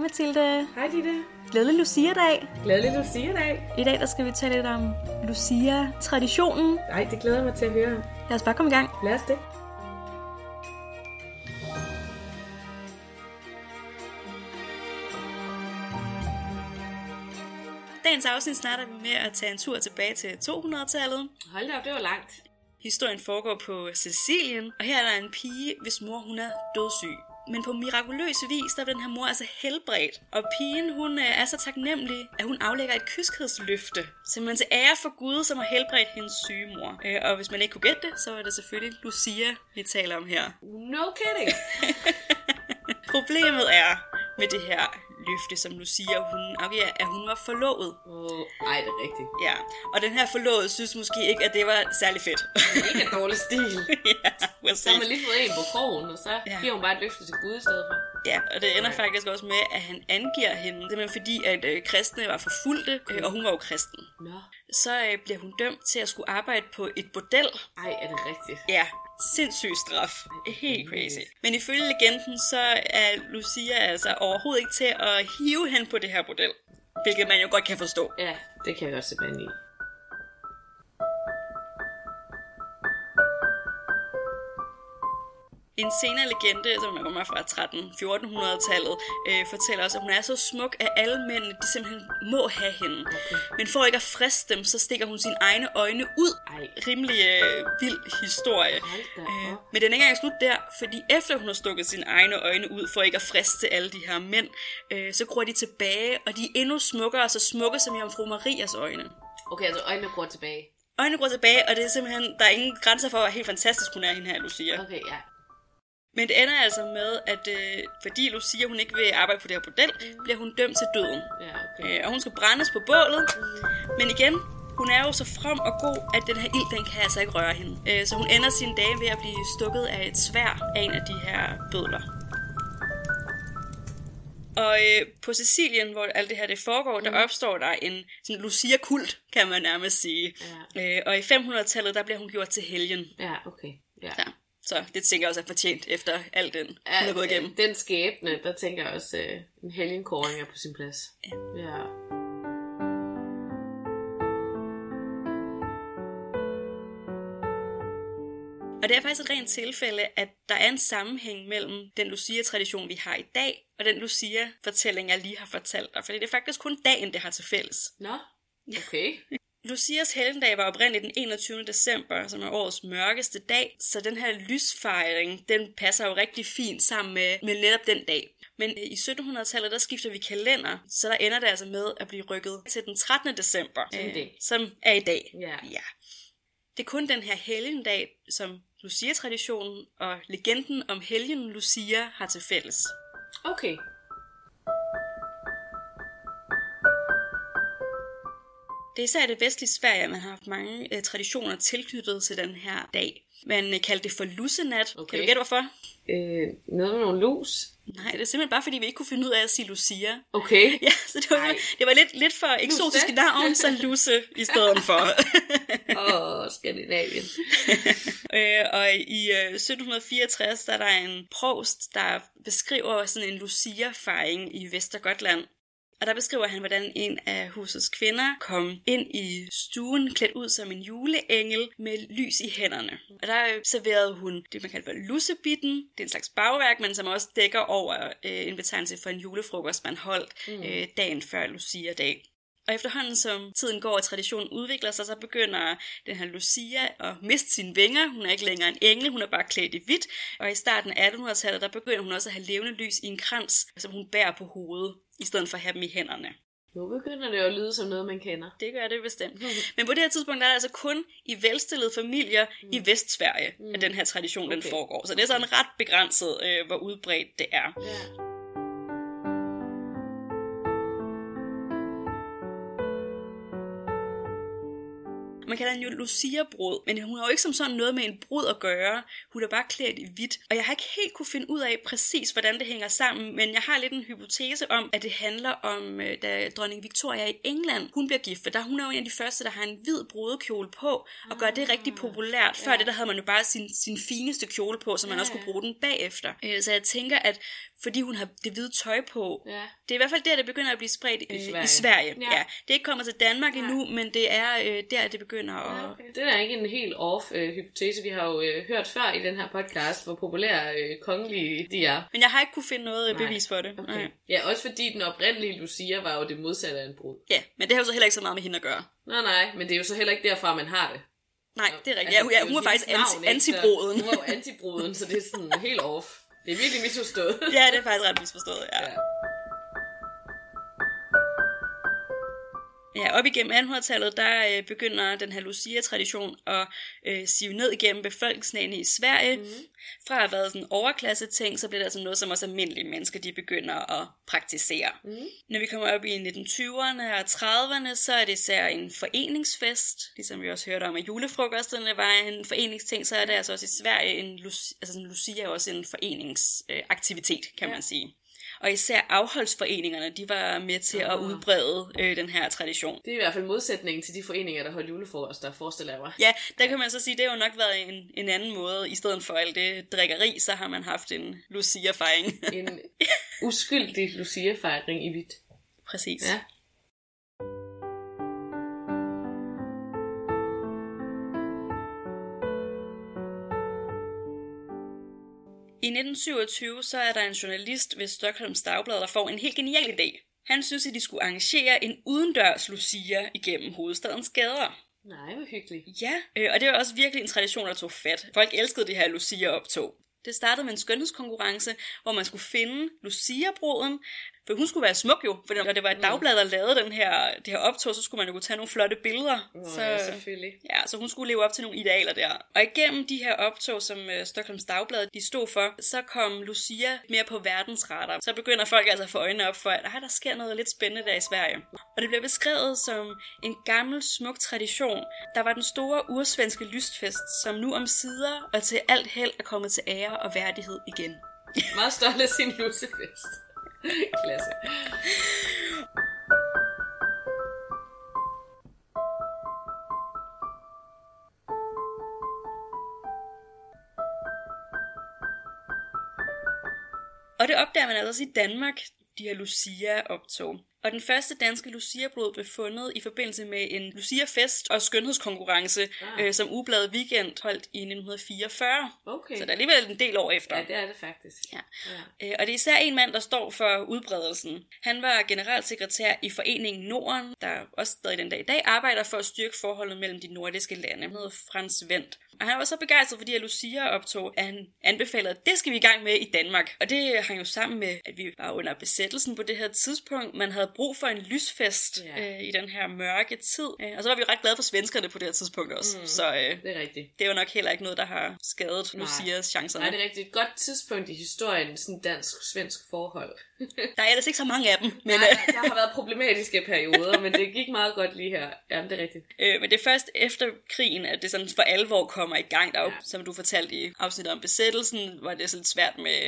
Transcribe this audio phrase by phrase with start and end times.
[0.00, 0.68] Mathilde.
[0.74, 1.24] Hej Ditte.
[1.50, 2.48] Glædelig Lucia-dag.
[2.64, 3.74] Glædelig Lucia-dag.
[3.78, 4.94] I dag der skal vi tale lidt om
[5.28, 6.74] Lucia-traditionen.
[6.74, 8.02] Nej, det glæder jeg mig til at høre.
[8.28, 8.90] Lad os bare komme i gang.
[9.04, 9.38] Lad os det.
[18.04, 21.28] Dagens afsnit starter vi med at tage en tur tilbage til 200-tallet.
[21.52, 22.42] Hold da op, det var langt.
[22.82, 27.29] Historien foregår på Sicilien, og her er der en pige, hvis mor hun er dødssyg.
[27.52, 30.14] Men på mirakuløs vis, der er den her mor altså helbredt.
[30.32, 34.06] Og pigen, hun øh, er så taknemmelig, at hun aflægger et kyskhedsløfte.
[34.32, 37.00] Simpelthen til ære for Gud, som har helbredt hendes syge mor.
[37.04, 40.16] Øh, Og hvis man ikke kunne gætte det, så var det selvfølgelig Lucia, vi taler
[40.16, 40.44] om her.
[40.94, 41.50] No kidding.
[43.14, 43.90] Problemet er
[44.38, 44.82] med det her
[45.28, 47.90] løfte, som Lucia hun afgiver, at hun var forlovet.
[48.06, 49.28] Åh, oh, ej, det er rigtigt.
[49.46, 49.54] Ja,
[49.94, 52.42] og den her forlovede synes måske ikke, at det var særlig fedt.
[52.88, 53.72] Ikke en dårlig stil.
[54.24, 54.30] ja,
[54.62, 54.82] præcis.
[54.84, 56.58] Så har man lige fået en på krogen, og så Ja.
[56.62, 57.96] giver hun bare et løfte til Gud i stedet for.
[58.30, 59.00] Ja, og det ender Nej.
[59.02, 63.20] faktisk også med, at han angiver hende, simpelthen fordi, at øh, kristne var forfulgte, øh,
[63.24, 64.02] og hun var jo kristen.
[64.26, 64.36] Nå.
[64.84, 67.48] Så øh, bliver hun dømt til at skulle arbejde på et bordel.
[67.84, 68.58] Ej, er det rigtigt?
[68.68, 68.86] Ja,
[69.34, 70.12] sindssyg straf.
[70.64, 71.22] Helt crazy.
[71.42, 72.60] Men ifølge legenden, så
[73.00, 76.52] er Lucia altså overhovedet ikke til at hive hen på det her bordel.
[77.04, 78.12] Hvilket man jo godt kan forstå.
[78.18, 78.34] Ja,
[78.64, 79.46] det kan jeg godt se i.
[85.80, 88.94] En senere legende, som kommer fra 13-1400-tallet,
[89.28, 92.74] øh, fortæller også, at hun er så smuk, at alle mændene de simpelthen må have
[92.82, 93.00] hende.
[93.00, 93.36] Okay.
[93.58, 96.32] Men for ikke at friste dem, så stikker hun sine egne øjne ud.
[96.56, 96.64] Ej.
[96.86, 98.78] Rimelig øh, vild historie.
[99.18, 102.36] Øh, men den er ikke engang slut der, fordi efter hun har stukket sine egne
[102.50, 104.48] øjne ud, for ikke at friste alle de her mænd,
[104.92, 108.74] øh, så gror de tilbage, og de er endnu smukkere, så smukke som Jomfru Marias
[108.74, 109.04] øjne.
[109.52, 110.62] Okay, altså øjnene går tilbage.
[110.98, 113.94] Øjnene går tilbage, og det er simpelthen, der er ingen grænser for, hvor helt fantastisk
[113.94, 114.82] hun er, hende her, Lucia.
[114.82, 115.16] Okay, ja.
[116.16, 119.56] Men det ender altså med, at øh, fordi Lucia hun ikke vil arbejde på det
[119.56, 119.90] her bordel,
[120.24, 121.20] bliver hun dømt til døden.
[121.46, 121.98] Ja, okay.
[121.98, 123.24] Øh, og hun skal brændes på bålet.
[123.98, 124.34] Men igen,
[124.80, 127.32] hun er jo så from og god, at den her ild, den kan altså ikke
[127.32, 127.74] røre hende.
[127.90, 130.92] Øh, så hun ender sine dage ved at blive stukket af et svær af en
[131.00, 132.02] af de her bødler.
[134.56, 138.42] Og øh, på Sicilien, hvor alt det her det foregår, der opstår der en sådan
[138.42, 140.34] Lucia-kult, kan man nærmest sige.
[140.76, 143.04] Øh, og i 500-tallet, der bliver hun gjort til helgen.
[143.18, 143.72] Ja, okay.
[144.02, 144.12] Ja.
[144.18, 144.24] Ja.
[144.70, 147.50] Så det tænker jeg også er fortjent efter alt den, hun har gået igennem.
[147.50, 150.96] øh, Den skæbne, der tænker jeg også, øh, en helgenkåring er på sin plads.
[151.26, 151.62] Ja.
[151.62, 151.78] ja.
[158.82, 162.88] Og det er faktisk et rent tilfælde, at der er en sammenhæng mellem den Lucia-tradition,
[162.88, 166.04] vi har i dag, og den Lucia-fortælling, jeg lige har fortalt dig.
[166.04, 167.92] Fordi det er faktisk kun dagen, det har til fælles.
[167.98, 168.14] Nå,
[168.68, 169.18] okay.
[169.64, 171.62] Lucias helgendag var oprindeligt den 21.
[171.62, 176.82] december, som er årets mørkeste dag, så den her lysfejring, den passer jo rigtig fint
[176.82, 178.36] sammen med, med netop den dag.
[178.58, 182.08] Men øh, i 1700-tallet, der skifter vi kalender, så der ender det altså med at
[182.08, 183.36] blive rykket til den 13.
[183.36, 184.36] december, Som dag.
[184.40, 185.34] som er i dag.
[185.40, 185.56] Ja.
[185.70, 185.82] ja.
[186.76, 192.40] Det er kun den her helgendag, som Lucia-traditionen og legenden om helgen Lucia har til
[192.40, 192.86] fælles.
[193.44, 193.76] Okay.
[199.00, 202.54] Det er især det vestlige Sverige, man har haft mange øh, traditioner tilknyttet til den
[202.54, 203.24] her dag.
[203.46, 204.94] Man øh, kaldte det for lussenat.
[204.98, 205.10] Okay.
[205.10, 205.64] Kan du gætte hvorfor?
[206.10, 207.66] Øh, noget med nogle lus.
[207.96, 210.18] Nej, det er simpelthen bare fordi, vi ikke kunne finde ud af at sige Lucia.
[210.32, 210.78] Okay.
[210.82, 214.82] Ja, så det var, det var lidt, lidt for eksotiske navn, så Lusse i stedet
[214.82, 215.00] for.
[216.02, 217.24] Åh, oh, Skandinavien.
[218.38, 224.62] øh, og i øh, 1764, der er der en provst, der beskriver sådan en Lucia-fejring
[224.62, 225.44] i Vestergotland.
[226.00, 230.48] Og der beskriver han, hvordan en af husets kvinder kom ind i stuen klædt ud
[230.48, 232.98] som en juleengel med lys i hænderne.
[233.22, 235.74] Og der øh, serverede hun det, man kalder for lussebitten.
[235.76, 239.18] Det er en slags bagværk, men som også dækker over øh, en betegnelse for en
[239.18, 242.30] julefrokost, man holdt øh, dagen før Lucia-dag.
[242.68, 247.14] Og efterhånden som tiden går og traditionen udvikler sig, så begynder den her Lucia at
[247.22, 248.08] miste sine vinger.
[248.08, 250.06] Hun er ikke længere en engel, hun er bare klædt i hvidt.
[250.40, 253.18] Og i starten af 1800-tallet, der begynder hun også at have levende lys i en
[253.18, 256.28] krans, som hun bærer på hovedet, i stedet for at have dem i hænderne.
[256.74, 258.50] Nu begynder det jo at lyde som noget, man kender.
[258.60, 259.42] Det gør det bestemt.
[259.76, 262.68] Men på det her tidspunkt der er det altså kun i velstillede familier mm.
[262.72, 263.74] i Vestsverige, mm.
[263.74, 264.54] at den her tradition okay.
[264.54, 265.06] den foregår.
[265.06, 267.72] Så det er sådan ret begrænset, øh, hvor udbredt det er.
[267.82, 268.29] Ja.
[275.50, 278.18] Man kalder hende jo Lucia-brud, men hun har jo ikke som sådan noget med en
[278.28, 279.02] brud at gøre.
[279.32, 280.36] Hun er bare klædt i hvidt.
[280.50, 283.52] Og jeg har ikke helt kunne finde ud af præcis, hvordan det hænger sammen, men
[283.52, 287.34] jeg har lidt en hypotese om, at det handler om, øh, da dronning Victoria i
[287.44, 289.62] England, hun bliver gift, for der hun er jo en af de første, der har
[289.62, 292.56] en hvid brudekjole på, og gør det rigtig populært.
[292.56, 292.76] Før Ja.
[292.78, 295.32] det, der havde man jo bare sin, sin fineste kjole på, så man Ja, også
[295.32, 296.32] kunne bruge den bagefter.
[296.44, 297.40] Øh, Så jeg tænker, at
[297.82, 299.42] fordi hun har det hvide tøj på.
[299.46, 299.52] Ja.
[299.88, 301.66] Det er i hvert fald der, det begynder at blive spredt øh, I i Sverige.
[301.66, 302.14] Sverige.
[302.20, 302.26] Ja.
[302.30, 302.36] Ja.
[302.36, 302.42] Ja.
[302.62, 303.62] Det er ikke kommet til Danmark Nej.
[303.64, 305.82] endnu, men det er øh, der, det begynder at...
[305.84, 306.04] Ja, okay.
[306.14, 308.02] Det er ikke en helt off øh, hypotese.
[308.02, 311.84] Vi har jo øh, hørt før i den her podcast, hvor populære øh, kongelige de
[311.84, 312.02] er.
[312.12, 313.26] Men jeg har ikke kunne finde noget Nej.
[313.26, 313.72] bevis for det.
[313.78, 313.92] Okay.
[313.92, 314.10] Nej.
[314.28, 317.16] Ja, også fordi den oprindelige Lucia var jo det modsatte af en brud.
[317.30, 318.82] Ja, men det har jo så heller ikke så meget med hende at gøre.
[319.06, 321.00] Nej, nej, men det er jo så heller ikke derfra, man har det.
[321.56, 322.06] Nej, det er rigtigt.
[322.06, 324.00] Altså, Ja, hun, ja, jo hun var faktisk anti, navn, antibruden.
[324.00, 326.06] Hun var jo antibruden, så det er sådan helt off.
[326.44, 327.38] Det er virkelig misforstået.
[327.58, 328.64] ja, det er faktisk ret misforstået.
[328.72, 328.80] Ja.
[328.82, 328.92] Ja.
[332.96, 336.66] Ja, op igennem 1800-tallet, der øh, begynder den her Lucia-tradition at
[337.06, 339.36] øh, sive ned igennem befolkningslagene i Sverige.
[339.36, 339.44] Mm.
[340.06, 342.46] Fra at have været sådan en overklasse ting, så bliver det altså noget, som også
[342.46, 344.90] almindelige mennesker de begynder at praktisere.
[345.04, 345.16] Mm.
[345.48, 349.98] Når vi kommer op i 1920'erne og 30'erne, så er det især en foreningsfest.
[350.16, 353.64] Ligesom vi også hørte om, at julefrokosterne var en foreningsting, så er det altså også
[353.64, 357.74] i Sverige en, Lucia, altså en Lucia er også en foreningsaktivitet, kan Ja.
[357.74, 358.16] man sige.
[358.60, 361.22] Og især afholdsforeningerne, de var med til at Ah.
[361.22, 363.00] udbrede øh, den her tradition.
[363.04, 366.12] Det er i hvert fald modsætningen til de foreninger, der holdt julefrokoster, forestiller jeg mig.
[366.18, 368.90] Ja, der kan man så sige, det har jo nok været en, en anden måde.
[368.90, 372.44] I stedet for alt det drikkeri, så har man haft en Lucia-fejring.
[372.52, 372.80] En
[373.48, 375.32] uskyldig Lucia-fejring i hvidt.
[375.86, 376.22] Præcis.
[376.28, 376.40] Ja.
[385.82, 390.00] I 1927 så er der en journalist ved Stockholms Dagblad, der får en helt genial
[390.00, 390.42] idé.
[390.46, 394.84] Han synes, at de skulle arrangere en udendørs Lucia igennem hovedstadens gader.
[395.04, 396.02] Nej, hvor hyggeligt.
[396.02, 398.26] Ja, øh, og det var også virkelig en tradition, der tog fat.
[398.34, 399.94] Folk elskede det her Lucia-optog.
[400.24, 403.98] Det startede med en skønhedskonkurrence, hvor man skulle finde Lucia-bruden,
[404.50, 406.92] for hun skulle være smuk jo, for når det var et dagblad, der lavede den
[406.92, 409.38] her, det her optog, så skulle man jo kunne tage nogle flotte billeder.
[409.54, 410.52] Nå, så, ja, selvfølgelig.
[410.70, 412.30] Ja, så hun skulle leve op til nogle idealer der.
[412.54, 416.98] Og igennem de her optog, som uh, Stockholms Dagblad de stod for, så kom Lucia
[417.08, 418.18] mere på verdensradar.
[418.22, 421.02] Så begynder folk altså at få øjnene op for, at der sker noget lidt spændende
[421.02, 421.56] der i Sverige.
[421.96, 425.04] Og det bliver beskrevet som en gammel, smuk tradition.
[425.34, 429.42] Der var den store ursvenske lystfest, som nu om sider og til alt held er
[429.42, 431.14] kommet til ære og værdighed igen.
[431.74, 433.49] Meget stolt af sin lusefest.
[434.24, 434.52] Klasse.
[447.40, 448.74] Og det opdager man altså også i Danmark,
[449.18, 450.69] de her Lucia-optog.
[450.82, 456.26] Og den første danske Lucia-blod blev fundet i forbindelse med en Lucia-fest og skønhedskonkurrence, Ah.
[456.26, 458.92] øh, som Ubladet Weekend holdt i 1944.
[459.06, 459.36] Okay.
[459.36, 460.56] Så der er alligevel en del år efter.
[460.56, 461.52] Ja, det er det faktisk.
[461.52, 461.58] Ja.
[462.20, 462.26] ja.
[462.28, 464.64] Øh, Og det er især en mand, der står for udbredelsen.
[464.82, 469.16] Han var generalsekretær i Foreningen Norden, der også stadig den dag i dag arbejder for
[469.16, 471.02] at styrke forholdet mellem de nordiske lande.
[471.02, 472.18] Han hedder Frans Vendt.
[472.40, 475.72] Og han var så begejstret for de her Lucia-optog, at han anbefalede, at det skal
[475.72, 476.76] vi i gang med i Danmark.
[476.80, 480.34] Og det hang jo sammen med, at vi var under besættelsen på det her tidspunkt.
[480.34, 482.34] Man havde brug for en lysfest Ja.
[482.34, 483.68] øh, i den her mørke tid.
[483.80, 485.98] Øh, og så var vi ret glade for svenskerne på det her tidspunkt også.
[485.98, 486.06] Mm.
[486.06, 487.18] Så øh, Det er rigtigt.
[487.18, 488.94] det jo nok heller ikke noget, der har skadet.
[488.94, 489.82] Lucias chancerne.
[489.84, 490.26] Nej, det er rigtigt.
[490.26, 493.36] Et godt tidspunkt i historien, sådan dansk-svensk forhold.
[493.96, 494.90] Der er ellers ikke så mange af dem.
[494.90, 498.30] Men, Men, øh, Nej, der har været problematiske perioder, men det gik meget godt lige
[498.30, 498.48] her.
[498.70, 499.24] Ja, det er rigtigt.
[499.38, 502.72] Øh, men det er først efter krigen, at det sådan for alvor kommer i gang.
[502.74, 502.96] Der er jo, Ja.
[503.04, 506.18] som du fortalte i afsnittet om besættelsen, var det sådan svært med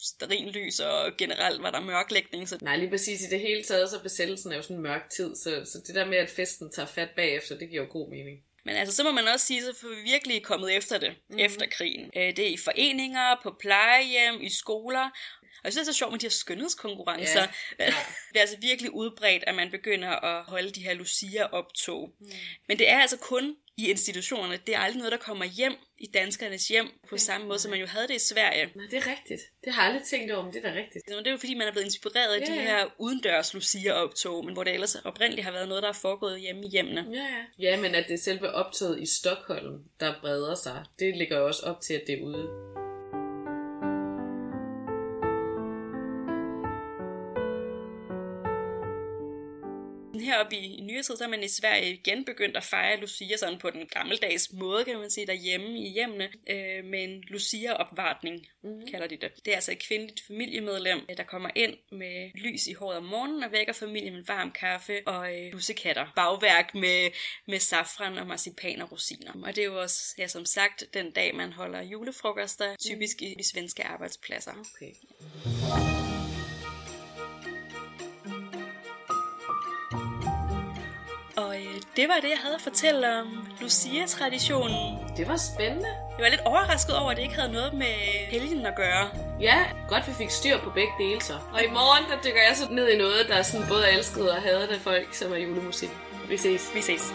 [0.00, 2.48] sterinlys, og generelt var der mørklægning.
[2.48, 5.10] Så Nej, lige præcis i det hele taget, så besættelsen er jo sådan en mørk
[5.16, 8.10] tid, så, så det der med, at festen tager fat bagefter, det giver jo god
[8.10, 8.38] mening.
[8.68, 11.44] Men altså, så må man også sige, så vi virkelig kommet efter det, mm-hmm.
[11.44, 12.10] efter krigen.
[12.16, 15.10] Øh, det er i foreninger, på plejehjem, i skoler.
[15.58, 17.40] Og jeg synes, det er så sjovt med de her skønhedskonkurrencer.
[17.78, 17.94] Ja, ja.
[18.28, 22.10] det er altså virkelig udbredt, at man begynder at holde de her Lucia-optog.
[22.20, 22.26] Mm.
[22.68, 24.58] Men det er altså kun i institutionerne.
[24.66, 27.80] Det er aldrig noget, der kommer hjem i danskernes hjem, på samme måde, som man
[27.80, 28.70] jo havde det i Sverige.
[28.74, 29.40] Nej, det er rigtigt.
[29.64, 31.06] Det har jeg aldrig tænkt over, men det er da rigtigt.
[31.08, 34.54] Det er jo fordi, man er blevet inspireret af Ja, de her udendørs Lucia-optog, men
[34.54, 37.06] hvor det ellers oprindeligt har været noget, der er foregået hjemme i hjemmene.
[37.12, 37.70] Ja, ja.
[37.70, 41.46] Ja, men at det er selve optaget i Stockholm, der breder sig, det ligger jo
[41.46, 42.77] også op til, at det er ude.
[50.20, 53.36] Heroppe i, i nyere tid, så er man i Sverige igen begyndt at fejre Lucia
[53.36, 58.46] sådan på den gammeldags måde, kan man sige, derhjemme i hjemmene, øh, med en Lucia-opvartning,
[58.62, 58.86] mm.
[58.90, 59.30] kalder de det.
[59.44, 63.04] Det er altså et kvindeligt familiemedlem, øh, der kommer ind med lys i håret om
[63.04, 66.06] morgenen og vækker familien med varm kaffe og øh, lussekatter.
[66.16, 67.10] Bagværk med,
[67.46, 69.32] med safran og marcipan og rosiner.
[69.42, 73.34] Og det er jo også, ja, som sagt, den dag, man holder julefrokoster, typisk i
[73.38, 74.52] de svenske arbejdspladser.
[74.52, 74.92] Okay.
[81.98, 84.98] Det var det, jeg havde at fortælle om Lucia-traditionen.
[85.16, 85.88] Det var spændende.
[86.16, 87.94] Jeg var lidt overrasket over, at det ikke havde noget med
[88.34, 89.08] helgen at gøre.
[89.40, 91.32] Ja, godt vi fik styr på begge dele så.
[91.52, 94.30] Og i morgen, der dykker jeg så ned i noget, der sådan både er elsket
[94.30, 95.90] og hadet af folk, som er julemusik.
[96.28, 96.70] Vi ses.
[96.74, 97.12] Vi ses.